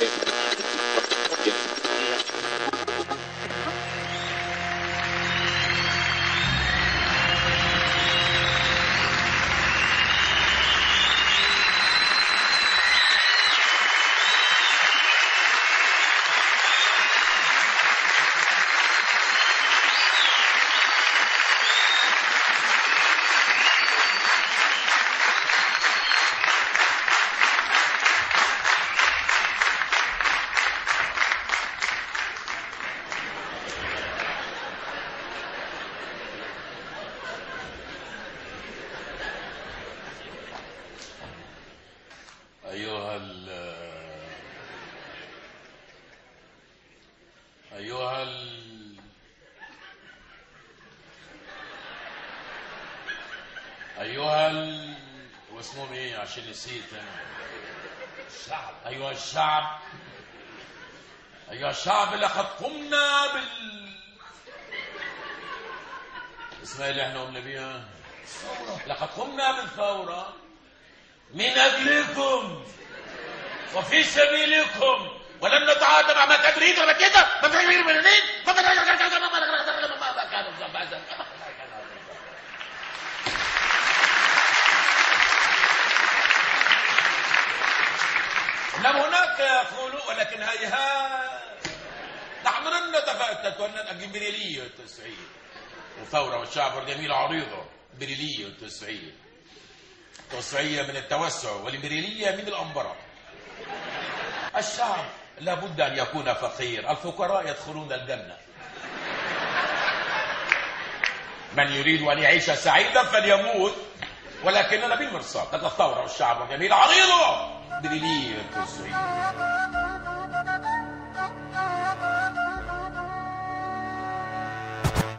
أيها 0.00 0.29
أيها 48.10 48.22
ال 48.22 48.96
أيها 54.00 54.50
ال 54.50 54.94
واسمهم 55.52 55.92
إيه 55.92 56.16
عشان 56.16 56.50
نسيت 56.50 56.92
أنا. 56.92 57.24
الشعب. 58.26 58.74
أيها 58.86 59.10
الشعب. 59.12 59.78
أيها 61.50 61.70
الشعب 61.70 62.14
لقد 62.14 62.44
قمنا 62.46 63.32
بال 63.32 63.90
اسمها 66.62 66.90
اللي 66.90 67.06
إحنا 67.06 67.22
قمنا 67.22 67.40
بيها 67.40 67.84
لقد 68.86 69.08
قمنا 69.08 69.60
بالثورة. 69.60 70.34
من 71.34 71.44
أجلكم 71.44 72.64
وفي 73.76 74.02
سبيلكم. 74.02 75.19
ولن 75.40 75.70
نتعاطى 75.70 76.14
مع 76.14 76.26
ما 76.26 76.50
تدريد 76.50 76.78
ولا 76.78 76.92
كده 76.92 77.26
ما 77.42 77.48
غير 77.48 77.84
من 77.84 78.00
لم 88.84 88.96
هناك 88.96 89.40
يقولوا 89.40 90.06
ولكن 90.08 90.42
هيهات 90.42 91.30
نحن 92.44 92.64
لن 92.64 92.90
نتفتت 92.90 93.60
ولن 93.60 93.74
الإمبريالية 93.74 94.62
التسعير 94.62 95.28
وثورة 96.02 96.36
والشعب 96.36 96.74
والجميل 96.76 97.12
عريضة 97.12 97.64
إمبريالية 97.94 98.46
التسعير 98.46 99.12
التوسعية 100.18 100.82
من 100.82 100.96
التوسع 100.96 101.50
والإمبريالية 101.52 102.30
من 102.30 102.48
الأنبرة. 102.48 102.96
الشعب 104.56 105.04
لابد 105.40 105.80
أن 105.80 105.98
يكون 105.98 106.34
فقير. 106.34 106.90
الفقراء 106.90 107.48
يدخلون 107.48 107.92
الجنة. 107.92 108.36
من 111.56 111.72
يريد 111.72 112.02
أن 112.02 112.18
يعيش 112.18 112.50
سعيدا 112.50 113.02
فليموت. 113.04 113.74
ولكننا 114.44 114.94
بالمرصاد. 114.94 115.54
لك 115.54 115.64
الثورة 115.64 116.00
والشعب 116.00 116.40
والجميل 116.40 116.72
عريضة! 116.72 117.60
بريلية 117.82 118.34
التسعير 118.36 119.59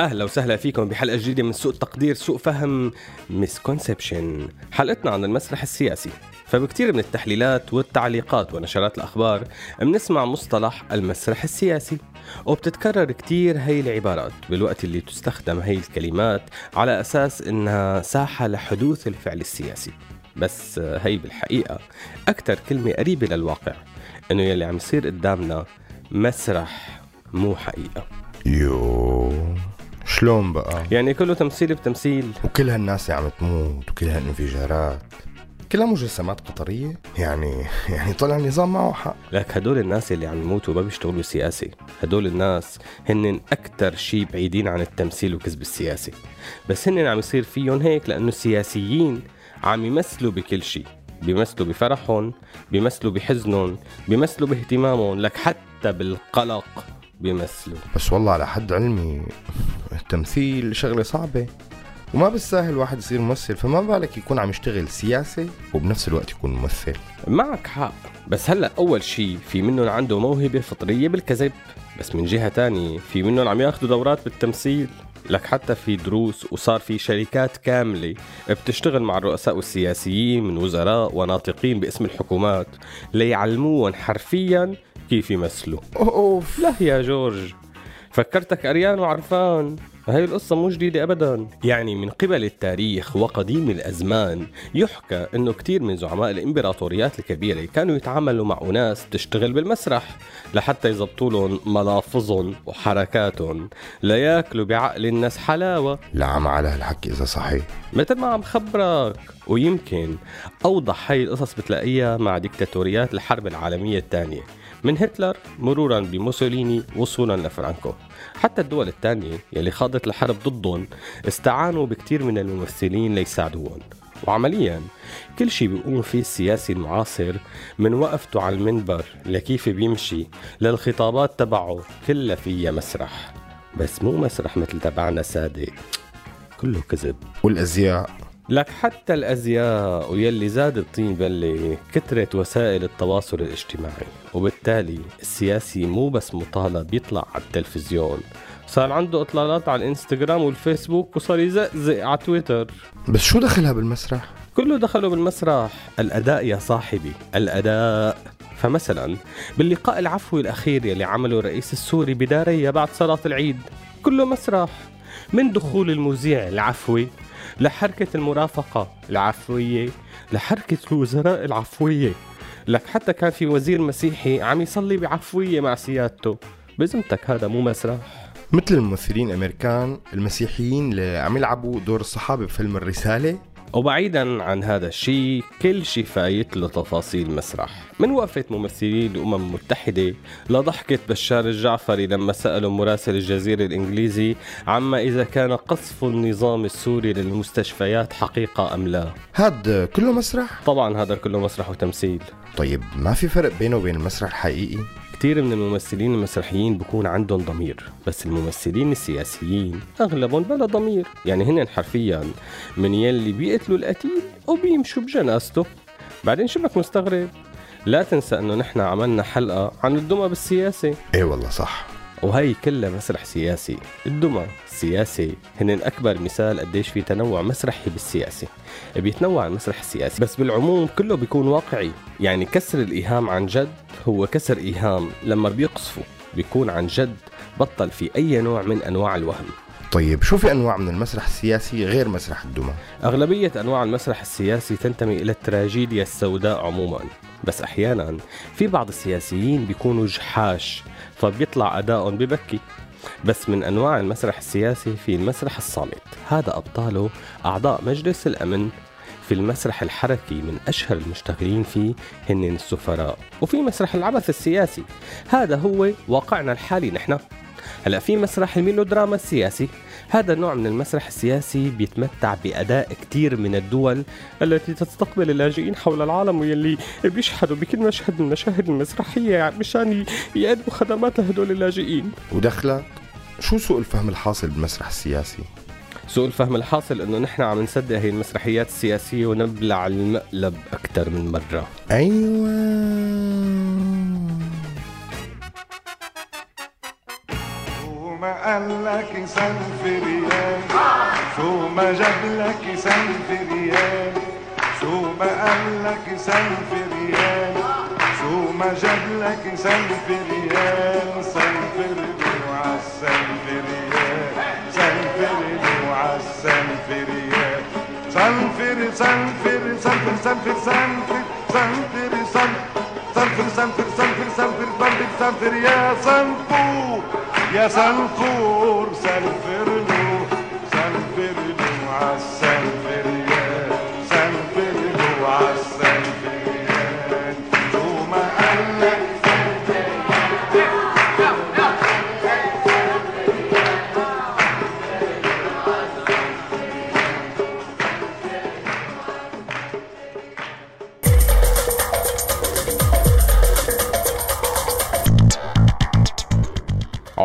أهلا 0.00 0.24
وسهلا 0.24 0.56
فيكم 0.56 0.88
بحلقة 0.88 1.16
جديدة 1.16 1.42
من 1.42 1.52
سوء 1.52 1.72
التقدير 1.72 2.14
سوء 2.14 2.38
فهم 2.38 2.92
مسكونسبشن 3.30 4.48
حلقتنا 4.72 5.10
عن 5.10 5.24
المسرح 5.24 5.62
السياسي 5.62 6.10
فبكثير 6.46 6.92
من 6.92 6.98
التحليلات 6.98 7.74
والتعليقات 7.74 8.54
ونشرات 8.54 8.98
الأخبار 8.98 9.44
بنسمع 9.80 10.24
مصطلح 10.24 10.84
المسرح 10.92 11.44
السياسي 11.44 11.98
وبتتكرر 12.46 13.12
كتير 13.12 13.58
هي 13.58 13.80
العبارات 13.80 14.32
بالوقت 14.50 14.84
اللي 14.84 15.00
تستخدم 15.00 15.58
هي 15.58 15.76
الكلمات 15.76 16.42
على 16.74 17.00
أساس 17.00 17.42
إنها 17.42 18.02
ساحة 18.02 18.46
لحدوث 18.46 19.06
الفعل 19.06 19.40
السياسي. 19.40 19.92
بس 20.36 20.78
هي 20.78 21.16
بالحقيقة 21.16 21.78
أكثر 22.28 22.58
كلمة 22.68 22.92
قريبة 22.92 23.26
للواقع 23.26 23.74
إنه 24.30 24.42
يلي 24.42 24.64
عم 24.64 24.76
يصير 24.76 25.06
قدامنا 25.06 25.64
مسرح 26.10 27.00
مو 27.32 27.56
حقيقة. 27.56 28.06
يو 28.46 29.32
شلون 30.20 30.52
بقى؟ 30.52 30.82
يعني 30.90 31.14
كله 31.14 31.34
تمثيل 31.34 31.74
بتمثيل. 31.74 32.32
وكل 32.44 32.70
هالناس 32.70 33.10
عم 33.10 33.28
تموت 33.28 33.90
وكل 33.90 34.06
هالانفجارات. 34.06 35.02
كلها 35.72 35.86
مجسمات 35.86 36.40
قطرية؟ 36.40 37.00
يعني 37.18 37.64
يعني 37.94 38.12
طلع 38.12 38.36
النظام 38.36 38.72
معه 38.72 38.92
حق. 38.92 39.16
لك 39.32 39.56
هدول 39.56 39.78
الناس 39.78 40.12
اللي 40.12 40.26
عم 40.26 40.42
يموتوا 40.42 40.74
ما 40.74 40.82
بيشتغلوا 40.82 41.22
سياسي. 41.22 41.70
هدول 42.02 42.26
الناس 42.26 42.78
هن 43.08 43.40
أكتر 43.52 43.96
شي 43.96 44.24
بعيدين 44.24 44.68
عن 44.68 44.80
التمثيل 44.80 45.34
وكذب 45.34 45.60
السياسي. 45.60 46.12
بس 46.68 46.88
هن 46.88 46.98
عم 46.98 47.18
يصير 47.18 47.42
فيهم 47.42 47.82
هيك 47.82 48.08
لأنه 48.08 48.28
السياسيين 48.28 49.22
عم 49.62 49.84
يمثلوا 49.84 50.32
بكل 50.32 50.62
شي. 50.62 50.84
بيمثلوا 51.22 51.68
بفرحهم 51.68 52.32
بيمثلوا 52.72 53.12
بحزنهم 53.12 53.78
بيمثلوا 54.08 54.48
باهتمامهم. 54.48 55.20
لك 55.20 55.36
حتى 55.36 55.92
بالقلق. 55.92 56.99
بيمثلوا. 57.20 57.78
بس 57.96 58.12
والله 58.12 58.32
على 58.32 58.46
حد 58.46 58.72
علمي 58.72 59.22
التمثيل 59.92 60.76
شغلة 60.76 61.02
صعبة. 61.02 61.46
وما 62.14 62.28
بالساهل 62.28 62.76
واحد 62.76 62.98
يصير 62.98 63.20
ممثل 63.20 63.56
فما 63.56 63.80
بالك 63.80 64.18
يكون 64.18 64.38
عم 64.38 64.50
يشتغل 64.50 64.88
سياسي 64.88 65.48
وبنفس 65.74 66.08
الوقت 66.08 66.30
يكون 66.30 66.52
ممثل. 66.52 66.96
معك 67.28 67.66
حق. 67.66 67.92
بس 68.28 68.50
هلا 68.50 68.70
أول 68.78 69.02
شيء 69.02 69.38
في 69.48 69.62
منهم 69.62 69.88
عنده 69.88 70.18
موهبة 70.18 70.60
فطرية 70.60 71.08
بالكذب. 71.08 71.52
بس 72.00 72.14
من 72.14 72.24
جهة 72.24 72.48
تانية 72.48 72.98
في 72.98 73.22
منهم 73.22 73.48
عم 73.48 73.60
ياخذوا 73.60 73.88
دورات 73.88 74.24
بالتمثيل. 74.24 74.88
لك 75.30 75.46
حتى 75.46 75.74
في 75.74 75.96
دروس 75.96 76.52
وصار 76.52 76.80
في 76.80 76.98
شركات 76.98 77.56
كاملة 77.56 78.14
بتشتغل 78.50 79.02
مع 79.02 79.18
الرؤساء 79.18 79.56
والسياسيين 79.56 80.44
من 80.44 80.56
وزراء 80.56 81.14
وناطقين 81.14 81.80
باسم 81.80 82.04
الحكومات 82.04 82.66
ليعلموهم 83.14 83.94
حرفيا 83.94 84.74
كيف 85.10 85.30
يمثلوا؟ 85.30 85.80
أوف. 85.96 86.58
لا 86.58 86.74
يا 86.80 87.02
جورج. 87.02 87.52
فكرتك 88.10 88.66
أريان 88.66 88.98
وعرفان. 88.98 89.76
هاي 90.08 90.24
القصة 90.24 90.56
مو 90.56 90.68
جديدة 90.68 91.02
أبدا. 91.02 91.46
يعني 91.64 91.94
من 91.94 92.08
قبل 92.08 92.44
التاريخ 92.44 93.16
وقديم 93.16 93.70
الأزمان 93.70 94.46
يحكى 94.74 95.26
أنه 95.34 95.52
كتير 95.52 95.82
من 95.82 95.96
زعماء 95.96 96.30
الإمبراطوريات 96.30 97.18
الكبيرة 97.18 97.64
كانوا 97.74 97.96
يتعاملوا 97.96 98.44
مع 98.44 98.60
أناس 98.62 99.06
تشتغل 99.10 99.52
بالمسرح 99.52 100.16
لحتى 100.54 100.88
يزبطوا 100.88 101.30
لهم 101.30 101.60
ملافظهم 101.66 102.54
وحركاتهم 102.66 103.70
ليأكلوا 104.02 104.64
بعقل 104.64 105.06
الناس 105.06 105.38
حلاوة. 105.38 105.98
لا 106.14 106.26
عم 106.26 106.48
على 106.48 106.68
هالحكي 106.68 107.10
إذا 107.10 107.24
صحيح. 107.24 107.64
مثل 107.92 108.14
ما 108.14 108.26
عم 108.26 108.42
خبرك. 108.42 109.16
ويمكن 109.46 110.16
أوضح 110.64 111.10
هاي 111.10 111.24
القصص 111.24 111.54
بتلاقيها 111.54 112.16
مع 112.16 112.38
ديكتاتوريات 112.38 113.14
الحرب 113.14 113.46
العالمية 113.46 113.98
الثانية. 113.98 114.59
من 114.84 114.98
هتلر 114.98 115.36
مرورا 115.58 116.00
بموسوليني 116.00 116.82
وصولا 116.96 117.36
لفرانكو. 117.36 117.92
حتى 118.34 118.60
الدول 118.60 118.88
الثانية 118.88 119.38
يلي 119.52 119.70
خاضت 119.70 120.06
الحرب 120.06 120.36
ضدهم 120.44 120.86
استعانوا 121.28 121.86
بكتير 121.86 122.24
من 122.24 122.38
الممثلين 122.38 123.14
ليساعدوهم. 123.14 123.80
وعمليا 124.26 124.80
كل 125.38 125.50
شيء 125.50 125.68
بيقوم 125.68 126.02
فيه 126.02 126.20
السياسي 126.20 126.72
المعاصر 126.72 127.34
من 127.78 127.94
وقفته 127.94 128.42
على 128.42 128.56
المنبر 128.56 129.04
لكيف 129.26 129.68
بيمشي 129.68 130.26
للخطابات 130.60 131.38
تبعه 131.38 131.82
كلها 132.06 132.36
فيها 132.36 132.70
مسرح. 132.70 133.34
بس 133.76 134.02
مو 134.02 134.12
مسرح 134.12 134.56
مثل 134.56 134.80
تبعنا 134.80 135.22
سادة 135.22 135.66
كله 136.60 136.80
كذب. 136.80 137.16
والأزياء. 137.42 138.29
لك 138.50 138.68
حتى 138.68 139.14
الأزياء 139.14 140.12
ويلي 140.12 140.48
زاد 140.48 140.78
الطين 140.78 141.14
بلة 141.14 141.76
كثرة 141.92 142.28
وسائل 142.34 142.84
التواصل 142.84 143.40
الاجتماعي. 143.40 144.06
وبالتالي 144.34 145.00
السياسي 145.20 145.86
مو 145.86 146.08
بس 146.08 146.34
مطالب 146.34 146.94
يطلع 146.94 147.26
على 147.34 147.44
التلفزيون. 147.44 148.20
صار 148.66 148.92
عنده 148.92 149.22
إطلالات 149.22 149.68
على 149.68 149.82
الإنستغرام 149.82 150.42
والفيسبوك 150.42 151.16
وصار 151.16 151.38
يزقزق 151.38 152.04
على 152.04 152.18
تويتر. 152.18 152.70
بس 153.08 153.20
شو 153.20 153.38
دخلها 153.40 153.72
بالمسرح؟ 153.72 154.30
كله 154.56 154.78
دخلوا 154.78 155.10
بالمسرح. 155.10 155.72
الأداء 155.98 156.46
يا 156.46 156.58
صاحبي 156.58 157.12
الأداء. 157.34 158.18
فمثلا 158.56 159.16
باللقاء 159.58 159.98
العفوي 159.98 160.40
الأخير 160.40 160.86
يلي 160.86 161.04
عمله 161.04 161.38
الرئيس 161.38 161.72
السوري 161.72 162.14
بداريا 162.14 162.70
بعد 162.70 162.88
صلاة 162.88 163.18
العيد 163.26 163.58
كله 164.02 164.24
مسرح. 164.24 164.70
من 165.32 165.52
دخول 165.52 165.90
المذيع 165.90 166.48
العفوي 166.48 167.08
لحركة 167.60 168.06
المرافقة 168.14 168.92
العفوية 169.10 169.88
لحركة 170.32 170.78
الوزراء 170.92 171.44
العفوية. 171.44 172.12
لك 172.68 172.86
حتى 172.86 173.12
كان 173.12 173.30
في 173.30 173.46
وزير 173.46 173.80
مسيحي 173.80 174.42
عم 174.42 174.60
يصلي 174.60 174.96
بعفوية 174.96 175.60
مع 175.60 175.74
سيادته. 175.74 176.38
بزمتك 176.78 177.30
هذا 177.30 177.46
مو 177.48 177.60
مسرح؟ 177.60 177.96
مثل 178.52 178.74
الممثلين 178.74 179.28
الأمريكان 179.28 180.00
المسيحيين 180.12 180.90
اللي 180.90 181.18
عم 181.18 181.36
يلعبوا 181.36 181.80
دور 181.80 182.00
الصحابة 182.00 182.46
بفيلم 182.46 182.76
الرسالة 182.76 183.38
وبعيدا 183.72 184.42
عن 184.42 184.64
هذا 184.64 184.86
الشيء 184.88 185.42
كل 185.62 185.84
شيء 185.86 186.04
فايت 186.04 186.56
له 186.56 186.68
تفاصيل 186.68 187.30
مسرح 187.30 187.82
من 187.98 188.10
وقفة 188.10 188.44
ممثلين 188.50 189.16
الأمم 189.16 189.34
المتحدة 189.34 190.14
لضحكة 190.50 190.98
بشار 191.08 191.44
الجعفري 191.44 192.06
لما 192.06 192.32
سألوا 192.32 192.70
مراسل 192.70 193.14
الجزيرة 193.14 193.64
الإنجليزي 193.64 194.36
عما 194.66 195.00
إذا 195.00 195.24
كان 195.24 195.52
قصف 195.52 196.04
النظام 196.04 196.64
السوري 196.64 197.12
للمستشفيات 197.12 198.12
حقيقة 198.12 198.74
أم 198.74 198.88
لا 198.88 199.06
هاد 199.34 199.88
كله 199.96 200.12
مسرح؟ 200.12 200.62
طبعا 200.66 201.02
هذا 201.02 201.14
كله 201.14 201.40
مسرح 201.40 201.70
وتمثيل 201.70 202.22
طيب 202.56 202.82
ما 202.96 203.12
في 203.12 203.28
فرق 203.28 203.52
بينه 203.58 203.76
وبين 203.76 203.96
المسرح 203.96 204.30
الحقيقي؟ 204.30 204.99
كثير 205.20 205.42
من 205.42 205.52
الممثلين 205.52 206.14
المسرحيين 206.14 206.78
بكون 206.78 207.06
عندهم 207.06 207.38
ضمير 207.38 207.84
بس 208.06 208.26
الممثلين 208.26 208.92
السياسيين 208.92 209.80
أغلبهم 210.00 210.42
بلا 210.42 210.66
ضمير. 210.66 211.06
يعني 211.26 211.44
هن 211.44 211.68
حرفيا 211.68 212.24
من 212.76 212.94
يلي 212.94 213.32
بيقتلوا 213.32 213.78
القتيل 213.78 214.20
وبيمشوا 214.46 215.02
بجنازته. 215.02 215.66
بعدين 216.24 216.46
شو 216.46 216.62
بك 216.62 216.76
مستغرب 216.76 217.28
لا 217.86 218.02
تنسى 218.02 218.38
إنه 218.38 218.54
نحن 218.54 218.80
عملنا 218.80 219.22
حلقة 219.22 219.72
عن 219.82 219.96
الدمى 219.96 220.28
بالسياسة. 220.28 220.94
إيه 221.14 221.24
والله 221.24 221.50
صح. 221.50 221.89
وهي 222.22 222.54
كلها 222.54 222.90
مسرح 222.90 223.24
سياسي. 223.24 223.76
الدمى 224.06 224.46
السياسي 224.66 225.34
هن 225.60 225.70
أكبر 225.70 226.18
مثال 226.18 226.60
قديش 226.60 226.88
في 226.88 227.02
تنوع 227.02 227.42
مسرحي 227.42 227.90
بالسياسة. 227.90 228.46
بيتنوع 228.96 229.46
المسرح 229.46 229.80
السياسي. 229.80 230.22
بس 230.22 230.36
بالعموم 230.36 230.88
كله 230.98 231.16
بيكون 231.16 231.48
واقعي. 231.48 231.90
يعني 232.20 232.44
كسر 232.44 232.78
الإيهام 232.78 233.30
عن 233.30 233.46
جد 233.46 233.72
هو 234.08 234.26
كسر 234.26 234.58
إيهام. 234.58 235.10
لما 235.22 235.48
بيقصفوا 235.48 236.02
بيكون 236.34 236.70
عن 236.70 236.86
جد 236.86 237.16
بطل 237.60 237.90
في 237.90 238.10
أي 238.16 238.40
نوع 238.40 238.62
من 238.62 238.82
أنواع 238.82 239.16
الوهم. 239.16 239.46
طيب 239.92 240.22
شو 240.22 240.38
في 240.38 240.52
أنواع 240.52 240.76
من 240.76 240.88
المسرح 240.88 241.24
السياسي 241.24 241.84
غير 241.84 242.08
مسرح 242.08 242.44
الدمى؟ 242.44 242.72
أغلبية 243.04 243.52
أنواع 243.56 243.82
المسرح 243.82 244.20
السياسي 244.20 244.76
تنتمي 244.76 245.16
إلى 245.16 245.32
التراجيديا 245.32 246.02
السوداء 246.02 246.66
عموما. 246.66 247.00
بس 247.44 247.62
أحيانا 247.62 248.16
في 248.54 248.66
بعض 248.66 248.88
السياسيين 248.88 249.64
بيكونوا 249.64 250.06
جحاش 250.06 250.82
فبيطلع 251.16 251.78
أدائهم 251.78 252.16
ببكي. 252.16 252.60
بس 253.24 253.48
من 253.48 253.64
أنواع 253.64 254.00
المسرح 254.00 254.38
السياسي 254.38 254.96
في 254.96 255.14
المسرح 255.14 255.56
الصامت. 255.56 256.02
هذا 256.28 256.56
أبطاله 256.56 257.10
أعضاء 257.44 257.84
مجلس 257.84 258.26
الأمن 258.26 258.70
في 259.28 259.34
المسرح 259.34 259.82
الحركي 259.82 260.34
من 260.34 260.58
أشهر 260.68 260.98
المشتغلين 260.98 261.62
فيه 261.62 261.94
هن 262.28 262.44
السفراء 262.44 263.18
وفي 263.40 263.56
مسرح 263.56 263.94
العبث 263.94 264.28
السياسي. 264.28 264.84
هذا 265.28 265.56
هو 265.56 265.90
واقعنا 266.08 266.52
الحالي 266.52 266.90
نحن. 266.90 267.18
هلا 267.86 267.98
في 267.98 268.16
مسرح 268.16 268.56
الميلودراما 268.56 269.14
السياسي. 269.14 269.68
هذا 270.08 270.32
النوع 270.32 270.54
من 270.54 270.66
المسرح 270.66 271.06
السياسي 271.06 271.70
بيتمتع 271.70 272.34
بأداء 272.44 272.92
كتير 273.02 273.36
من 273.36 273.54
الدول 273.54 274.02
التي 274.42 274.74
تستقبل 274.74 275.30
اللاجئين 275.30 275.76
حول 275.76 276.02
العالم 276.02 276.40
واللي 276.40 276.78
بيشحدوا 277.04 277.56
بكل 277.56 277.78
مشهد 277.78 278.20
من 278.20 278.26
المشاهد 278.26 278.68
المسرحية 278.68 279.52
مشان 279.58 280.04
يقدموا 280.34 280.70
خدمات 280.70 281.20
لهدول 281.20 281.50
اللاجئين. 281.50 282.12
ودخلك 282.32 282.84
شو 283.40 283.58
سوء 283.58 283.78
الفهم 283.78 284.08
الحاصل 284.08 284.48
بالمسرح 284.48 284.88
السياسي؟ 284.88 285.42
سوء 286.08 286.26
الفهم 286.26 286.56
الحاصل 286.56 287.00
إنه 287.00 287.18
نحن 287.18 287.42
عم 287.42 287.62
نصدق 287.62 287.96
هي 287.96 288.08
المسرحيات 288.08 288.68
السياسية 288.68 289.26
ونبلع 289.26 289.86
المقلب 289.86 290.54
أكثر 290.72 291.10
من 291.10 291.32
مرة. 291.32 291.68
أيوه. 291.90 293.69
ما 298.20 298.32
قال 298.44 298.84
لك 298.84 299.26
سلف 299.26 299.82
ريال 299.84 300.60
ما 301.76 301.92
جاب 301.92 302.22
لك 302.24 302.76
سلف 302.76 303.30
ريال 303.52 304.12
ما 305.18 305.26
قال 305.26 305.84
لك 305.84 306.18
سلف 306.18 306.70
ريال 306.92 307.54
ما 308.58 308.74
جاب 308.82 309.02
لك 309.20 309.54
سلف 309.56 310.06
ريال 310.08 311.24
سلفر 311.24 311.96
عالسلف 312.52 313.44
ريال 313.48 314.72
سلفر 314.72 315.92
عالسلف 315.92 316.88
ريال 316.90 317.62
سلفر 318.10 318.90
سلفر 318.94 319.76
سلفر 319.80 320.16
سلفر 320.24 320.54
سلفر 320.64 321.24
سلفر 321.48 322.24
سلفر 323.14 323.48
سلفر 323.56 323.88
سلفر 323.96 324.28
سلفر 324.36 325.06
سلفر 325.18 325.54
يا 325.54 325.94
سلفور 326.04 327.19
يا 327.54 327.68
سنقور 327.68 328.88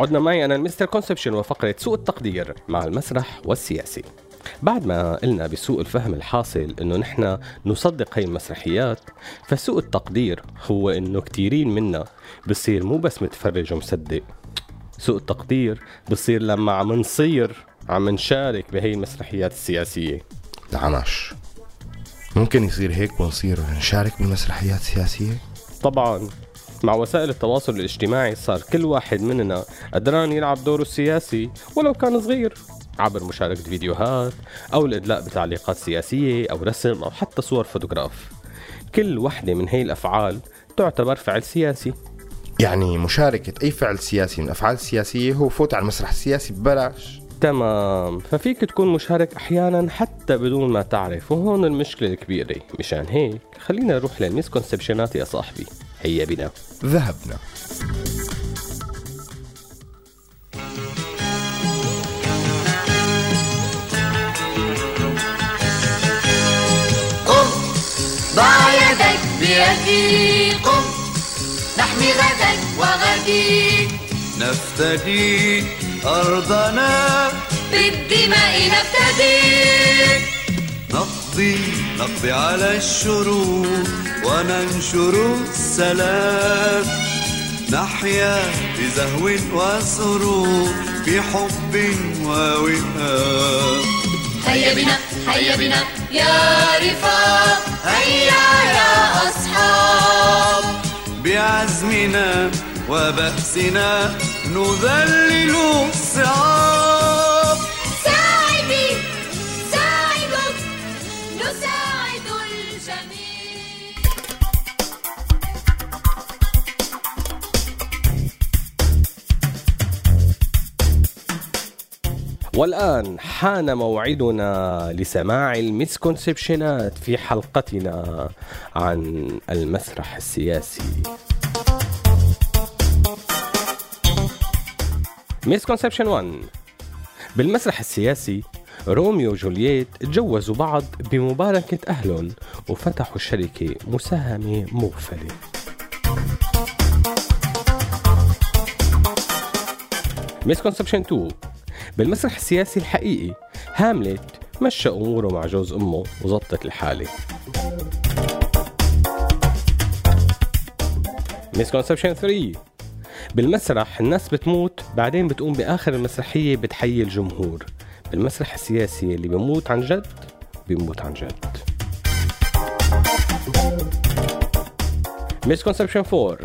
عدنا 0.05 0.19
معي 0.19 0.45
أنا 0.45 0.55
المستر 0.55 0.85
كونسبشن 0.85 1.33
وفقرة 1.33 1.75
سوء 1.77 1.95
التقدير 1.95 2.55
مع 2.67 2.83
المسرح 2.83 3.41
والسياسي. 3.45 4.03
بعد 4.63 4.85
ما 4.85 5.15
قلنا 5.15 5.47
بسوء 5.47 5.81
الفهم 5.81 6.13
الحاصل 6.13 6.75
إنه 6.81 6.97
نحن 6.97 7.38
نصدق 7.65 8.17
هي 8.17 8.24
المسرحيات 8.24 9.00
فسوء 9.47 9.79
التقدير 9.79 10.43
هو 10.71 10.89
إنه 10.89 11.21
كتيرين 11.21 11.67
منا 11.67 12.05
بصير 12.47 12.83
مو 12.85 12.97
بس 12.97 13.21
متفرج 13.21 13.74
ومصدق. 13.74 14.21
سوء 14.97 15.17
التقدير 15.17 15.81
بصير 16.12 16.41
لما 16.41 16.71
عم 16.71 16.93
نصير 16.93 17.65
عم 17.89 18.09
نشارك 18.09 18.71
بهي 18.71 18.93
المسرحيات 18.93 19.51
السياسية. 19.51 20.21
العنش 20.74 21.33
ممكن 22.35 22.63
يصير 22.63 22.91
هيك 22.91 23.19
ونصير 23.19 23.59
نشارك 23.77 24.13
بالمسرحيات 24.19 24.79
السياسية؟ 24.79 25.38
طبعا. 25.81 26.29
مع 26.84 26.96
وسائل 26.96 27.29
التواصل 27.29 27.75
الاجتماعي 27.75 28.36
صار 28.36 28.62
كل 28.74 28.86
واحد 28.86 29.22
مننا 29.22 29.63
قدران 29.94 30.32
يلعب 30.32 30.63
دوره 30.63 30.82
السياسي 30.82 31.50
ولو 31.75 31.94
كان 31.94 32.22
صغير 32.22 32.53
عبر 33.00 33.24
مشاركة 33.24 33.63
فيديوهات 33.63 34.34
أو 34.74 34.86
الإدلاء 34.86 35.22
بتعليقات 35.22 35.77
سياسية 35.77 36.48
أو 36.51 36.63
رسم 36.63 37.03
أو 37.03 37.12
حتى 37.12 37.41
صور 37.41 37.63
فوتوغراف. 37.63 38.32
كل 38.96 39.17
وحدة 39.17 39.53
من 39.53 39.70
هي 39.70 39.82
الأفعال 39.82 40.39
تعتبر 40.77 41.15
فعل 41.15 41.44
سياسي. 41.44 41.94
يعني 42.60 42.98
مشاركة 42.98 43.53
أي 43.63 43.72
فعل 43.72 44.00
سياسي 44.00 44.41
من 44.41 44.48
الأفعال 44.48 44.74
السياسية 44.74 45.34
هو 45.34 45.50
فوت 45.50 45.74
على 45.74 45.82
المسرح 45.82 46.10
السياسي 46.10 46.53
ببلاش. 46.53 47.22
تمام. 47.41 48.20
ففيك 48.20 48.60
تكون 48.60 48.88
مشارك 48.88 49.36
أحيانا 49.36 49.89
حتى 49.89 50.38
بدون 50.38 50.72
ما 50.72 50.82
تعرف 50.82 51.32
وهون 51.32 51.65
المشكلة 51.65 52.10
الكبيرة. 52.10 52.55
مشان 52.79 53.05
هيك 53.10 53.41
خلينا 53.60 53.94
نروح 53.94 54.22
لل 54.21 54.33
misconception 54.33 55.10
ات 55.10 55.15
يا 55.15 55.24
صاحبي. 55.24 55.65
هيا 56.05 56.25
بنا. 56.25 56.51
ذهبنا. 56.85 57.38
قم 67.27 67.50
ضع 68.35 68.74
يدك 68.74 69.19
بيدي 69.39 70.51
قم 70.51 70.83
نحمي 71.77 72.12
غدك 72.12 72.59
وغدي 72.79 73.88
نفتدي 74.39 75.63
أرضنا. 76.05 77.31
بالدماء 77.71 78.53
نفتدي. 78.67 80.25
نقضي 80.93 81.59
نقضي 82.00 82.31
على 82.31 82.77
الشرور 82.77 83.83
وننشر 84.25 85.15
السلام. 85.50 86.86
نحيا 87.70 88.36
بزهو 88.79 89.25
وسرور 89.53 90.74
بحب 91.08 91.74
ووئام 92.24 93.84
هيا 94.48 94.74
بنا 94.74 94.98
هيا 95.27 95.55
بنا 95.55 95.84
يا 96.12 96.36
رفاق. 96.82 97.62
هيا 97.86 98.46
يا 98.75 98.94
أصحاب. 99.29 100.63
بعزمنا 101.24 102.51
وبأسنا 102.89 104.15
نذلل 104.46 105.55
الصعاب. 105.89 107.58
ساعدي 108.05 108.88
ساعدك 109.72 110.58
نساعد 111.39 112.27
الجميع. 112.46 113.34
والآن 122.55 123.19
حان 123.19 123.77
موعدنا 123.77 124.89
لسماع 124.93 125.55
المسكونسبشنات 125.55 126.97
في 126.97 127.17
حلقتنا 127.17 128.29
عن 128.75 129.29
المسرح 129.50 130.15
السياسي. 130.15 131.03
misconception 135.47 136.07
1 136.07 136.31
بالمسرح 137.35 137.79
السياسي 137.79 138.43
روميو 138.88 139.31
وجولييت 139.31 139.88
تجوزوا 140.00 140.55
بعض 140.55 140.83
بمباركة 141.12 141.79
أهلهم 141.88 142.31
وفتحوا 142.69 143.17
شركة 143.17 143.75
مساهمة 143.88 144.65
مغفلة 144.71 145.35
misconception 150.45 151.00
2 151.01 151.27
بالمسرح 151.97 152.35
السياسي 152.35 152.79
الحقيقي. 152.79 153.33
هاملت 153.75 154.39
مشى 154.61 154.89
أموره 154.89 155.33
مع 155.33 155.45
جوز 155.45 155.73
أمه 155.73 156.03
وزبطت 156.21 156.65
الحالة. 156.65 157.07
misconception 161.57 162.13
3 162.13 162.51
بالمسرح 163.35 163.99
الناس 163.99 164.29
بتموت 164.29 164.83
بعدين 164.97 165.27
بتقوم 165.27 165.53
بآخر 165.53 165.93
المسرحية 165.93 166.55
بتحيي 166.55 167.03
الجمهور. 167.03 167.65
بالمسرح 168.11 168.53
السياسي 168.53 169.15
اللي 169.15 169.27
بيموت 169.27 169.71
عن 169.71 169.81
جد 169.81 170.07
بيموت 170.67 171.01
عن 171.01 171.13
جد. 171.13 171.57
misconception 175.47 176.03
4 176.13 176.37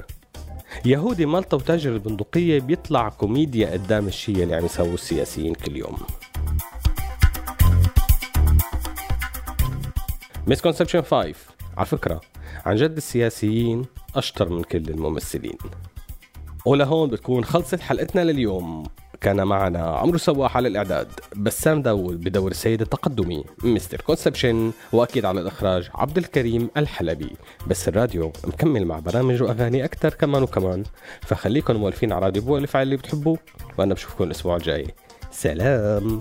يهودي 0.85 1.27
مالطا 1.27 1.57
وتاجر 1.57 1.93
البندقية 1.93 2.61
بيطلع 2.61 3.09
كوميديا 3.09 3.71
قدام 3.71 4.07
الشيء 4.07 4.43
اللي 4.43 4.55
عم 4.57 4.65
يسووا 4.65 4.95
السياسيين 4.95 5.55
كل 5.55 5.77
يوم. 5.77 5.97
Misconception 10.47 11.02
5 11.03 11.35
على 11.77 11.87
فكرة 11.87 12.21
عن 12.67 12.77
جد 12.77 12.97
السياسيين 12.97 13.85
أشطر 14.15 14.49
من 14.49 14.63
كل 14.63 14.89
الممثلين. 14.89 15.59
ولهون 16.67 17.11
بتكون 17.11 17.45
خلصت 17.45 17.81
حلقتنا 17.81 18.25
لليوم. 18.25 18.85
كان 19.21 19.47
معنا 19.47 19.79
عمرو 19.79 20.19
سواح 20.19 20.57
على 20.57 20.69
الإعداد 20.69 21.09
بسام 21.37 21.83
داوود 21.83 22.21
بدور 22.21 22.50
السيد 22.50 22.81
التقدمي 22.81 23.45
Mister 23.64 24.00
Conception 24.00 24.73
وأكيد 24.93 25.25
على 25.25 25.41
الإخراج 25.41 25.91
عبد 25.95 26.19
الكريم 26.19 26.71
الحلبي. 26.77 27.31
بس 27.67 27.89
الراديو 27.89 28.33
مكمل 28.47 28.85
مع 28.85 28.99
برامج 28.99 29.43
وأغاني 29.43 29.85
أكتر 29.85 30.15
كمان 30.15 30.43
وكمان. 30.43 30.83
فخليكم 31.21 31.77
مولفين 31.77 32.12
على 32.12 32.25
راديو 32.25 32.43
بو 32.43 32.57
الفعل 32.57 32.83
اللي 32.83 32.97
بتحبوه 32.97 33.39
وأنا 33.79 33.95
بشوفكم 33.95 34.25
الأسبوع 34.25 34.57
الجاي. 34.57 34.87
سلام. 35.31 36.21